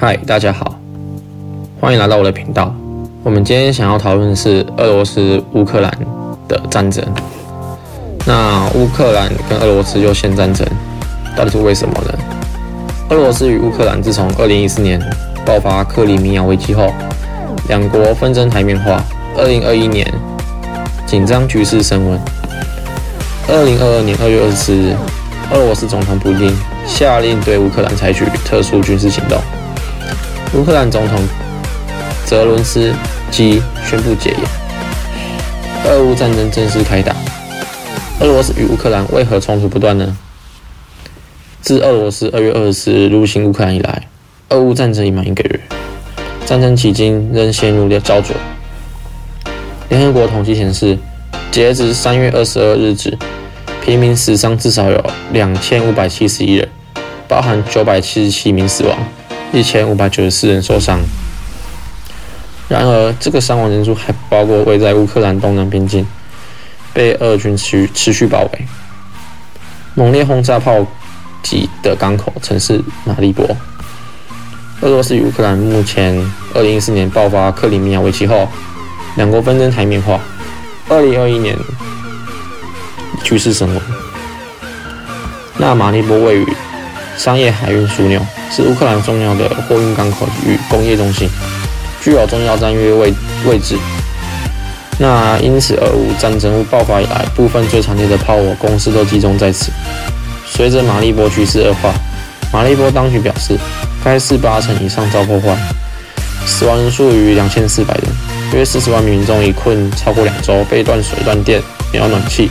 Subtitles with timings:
[0.00, 0.78] 嗨，大家好，
[1.80, 2.72] 欢迎来到我的频道。
[3.24, 5.92] 我们今天想要讨论的是俄罗斯乌克兰
[6.46, 7.04] 的战争。
[8.24, 10.64] 那乌克兰跟俄罗斯又现战争，
[11.36, 12.14] 到底是为什么呢？
[13.10, 15.02] 俄罗斯与乌克兰自从2014年
[15.44, 16.92] 爆发克里米亚危机后，
[17.66, 19.02] 两国纷争台面化。
[19.36, 20.14] 2021年，
[21.06, 22.20] 紧张局势升温。
[23.48, 24.96] 2022年2月24日，
[25.50, 26.56] 俄罗斯总统普京
[26.86, 29.36] 下令对乌克兰采取特殊军事行动。
[30.54, 31.20] 乌克兰总统
[32.24, 32.92] 泽伦斯
[33.30, 34.40] 基宣布戒严，
[35.84, 37.14] 俄乌战争正式开打。
[38.20, 40.16] 俄罗斯与乌克兰为何冲突不断呢？
[41.60, 44.08] 自俄罗斯二月二十四日入侵乌克兰以来，
[44.48, 45.60] 俄乌战争已满一个月，
[46.46, 48.34] 战争迄今仍陷入了胶着。
[49.90, 50.98] 联合国统计显示，
[51.50, 53.16] 截至三月二十二日止，
[53.84, 56.66] 平民死伤至少有两千五百七十一人，
[57.28, 58.98] 包含九百七十七名死亡。
[59.52, 61.00] 一千五百九十四人受伤。
[62.68, 66.06] 然而，这个伤亡人数还包括位在乌克兰东南边境
[66.92, 68.66] 被俄军持续持续包围、
[69.94, 70.86] 猛烈轰炸炮
[71.42, 73.46] 击的港口城市马利波。
[74.82, 76.14] 俄罗斯与乌克兰目前
[76.54, 78.46] 二零一四年爆发克里米亚危机后，
[79.16, 80.20] 两国纷争台面化。
[80.90, 81.56] 二零二一年
[83.24, 83.82] 局势升温。
[85.56, 86.46] 那马利波位于
[87.18, 88.18] 商业海运枢纽。
[88.50, 91.28] 是乌克兰重要的货运港口与工业中心，
[92.00, 93.12] 具有重要战略位
[93.46, 93.76] 位置。
[94.98, 99.70] 那因此，俄乌战争爆发以来，部分最惨烈的炮火攻势都集中在此。
[100.46, 101.92] 随着马利波局势恶化，
[102.52, 103.56] 马利波当局表示，
[104.02, 105.56] 该市八成以上遭破坏，
[106.46, 108.04] 死亡人数逾两千四百人，
[108.54, 111.60] 约四十万民众已困超过两周，被断水断电，
[111.92, 112.50] 没有暖气，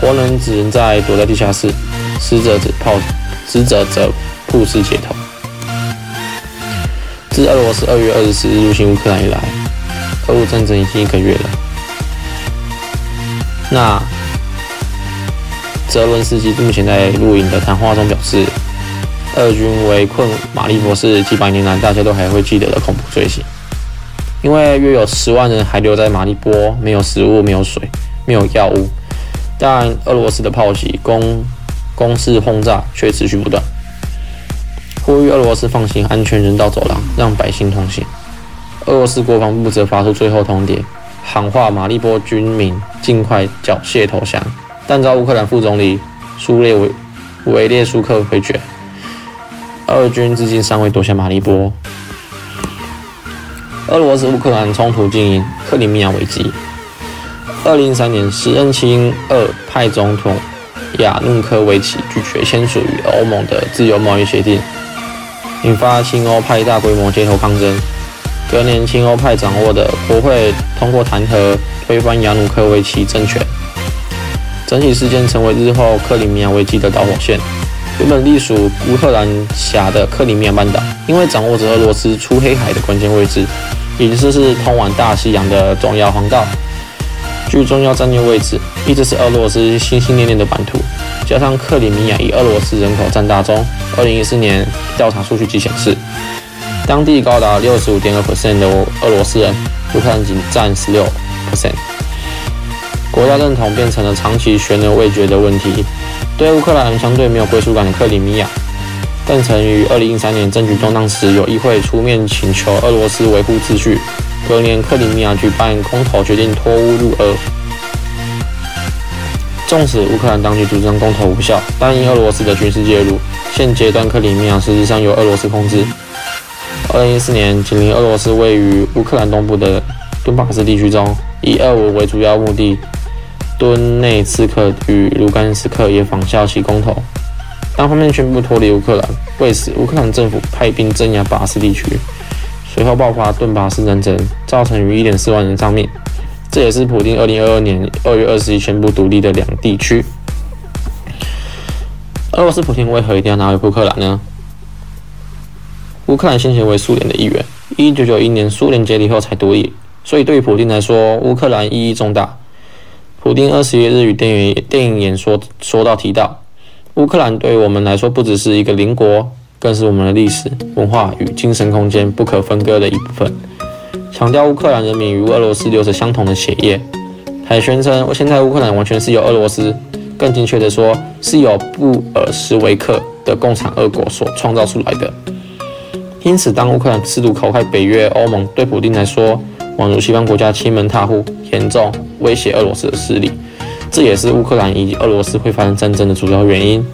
[0.00, 1.68] 活人只能在躲在地下室，
[2.22, 2.94] 死者则泡，
[3.46, 4.08] 死者则。
[4.48, 5.14] 故事接头。
[7.30, 9.38] 自俄罗斯二月二十四日入侵乌克兰以来，
[10.28, 11.50] 俄乌战争已经一个月了。
[13.70, 14.02] 那
[15.88, 18.44] 泽伦斯基目前在录影的谈话中表示，
[19.36, 23.42] 俄军围困马利波是几百年来大家都还会记得的恐怖罪行，
[24.42, 27.82] 因为约有十万人还留在马利波，没有食物，没有水，
[28.26, 28.90] 没有药物，
[29.58, 31.42] 但俄罗斯的炮击、攻
[31.94, 33.62] 攻势轰炸却持续不断。
[35.04, 38.04] 呼吁俄罗斯放行安全人道走廊，让百姓通行。
[38.86, 40.82] 俄罗斯国防部则发出最后通牒，
[41.24, 44.40] 喊话马利波军民尽快缴械投降，
[44.86, 45.98] 但遭乌克兰副总理
[46.38, 46.90] 苏列维
[47.46, 48.60] 维列舒克回绝。
[49.88, 51.72] 俄军至今尚未夺下马利波。
[53.88, 56.50] 俄罗斯乌克兰冲突近因克里米亚危机。
[57.64, 60.36] 二零一三年，时任亲俄派总统
[60.98, 64.60] 亚努科维奇拒绝签署与欧盟的自由贸易协定。
[65.64, 67.78] 引发亲欧派大规模街头抗争。
[68.50, 73.40] 隔年，亲欧派掌握的国会通过弹劾推翻亚努科维奇政权。
[74.66, 77.38] 整体事件成为日后克里米亚危机的导火线。
[78.00, 83.44] 原本隶属乌克兰辖的克里米亚半岛，因为掌握着俄罗斯出黑海的关键位置，
[83.98, 86.44] 也就是通往大西洋的重要航道，
[87.52, 90.78] 具重要战略位置，一直是俄罗斯心心念念的版图。
[91.26, 93.62] 加上克里米亚以俄罗斯人口占大宗，
[93.98, 95.94] 二零一四年调查数据即显示，
[96.86, 98.66] 当地高达六十五点二 percent 的
[99.02, 99.54] 俄罗斯人，
[99.94, 101.04] 乌克兰仅占十六
[101.52, 101.74] percent，
[103.10, 105.84] 国家认同变成了长期悬而未决的问题。
[106.38, 108.48] 对乌克兰相对没有归属感的克里米亚，
[109.26, 113.98] 更曾于二零一三年政局动荡时，有议会出面请求俄罗斯维护秩序。
[114.48, 117.34] 隔年，克里米亚举办公投，决定脱乌入俄。
[119.66, 123.18] 纵使乌克兰当局主张公投无效，但因俄罗斯的军事介入，
[123.54, 125.82] 现阶段克里米亚实质上由俄罗斯控制。
[126.92, 129.82] 二零一四年，紧邻俄罗斯位于乌克兰东部的
[130.24, 132.76] 顿巴斯地区中，以俄文为主要目的，
[133.58, 136.94] 顿内茨克与卢甘斯克也仿效其公投，
[137.74, 139.08] 单方面宣布脱离乌克兰。
[139.38, 141.86] 为此，乌克兰政府派兵镇压巴斯地区，
[142.74, 144.16] 随后爆发顿巴斯战争，
[144.46, 145.86] 造成逾一点四万人丧命。
[146.50, 150.02] 这也是普丁二零二二年二月二十一宣布独立的两地区。
[152.32, 154.18] 俄罗斯普丁为何一定要拿回乌克兰呢？
[156.06, 157.44] 乌克兰先前为苏联的一员，
[157.76, 162.38] 一九九一年苏联解体后才独立，所以对于普丁来说，乌克兰意义重大。
[163.20, 166.40] 普丁二十一日与电影电影演说说到提到，
[166.94, 169.30] 乌克兰对于我们来说不只是一个邻国，
[169.62, 173.32] 更是我们的历史文化与精神空间不可分割的一部分。
[174.10, 176.80] 强调乌克兰人民与俄罗斯流着相同的血液，
[177.46, 179.72] 还宣称现在乌克兰完全是由俄罗斯，
[180.18, 185.08] 更精确的说是由布尔什维克的共产俄国所创造出来的。
[186.24, 189.40] 因此，当乌克兰试图口开北约、欧盟，对普丁来说，
[189.78, 193.30] 宛如西方国家欺门踏户，严重威胁俄罗斯的势力。
[193.92, 196.84] 这也是乌克兰以及俄罗斯会发生战争的主要原因。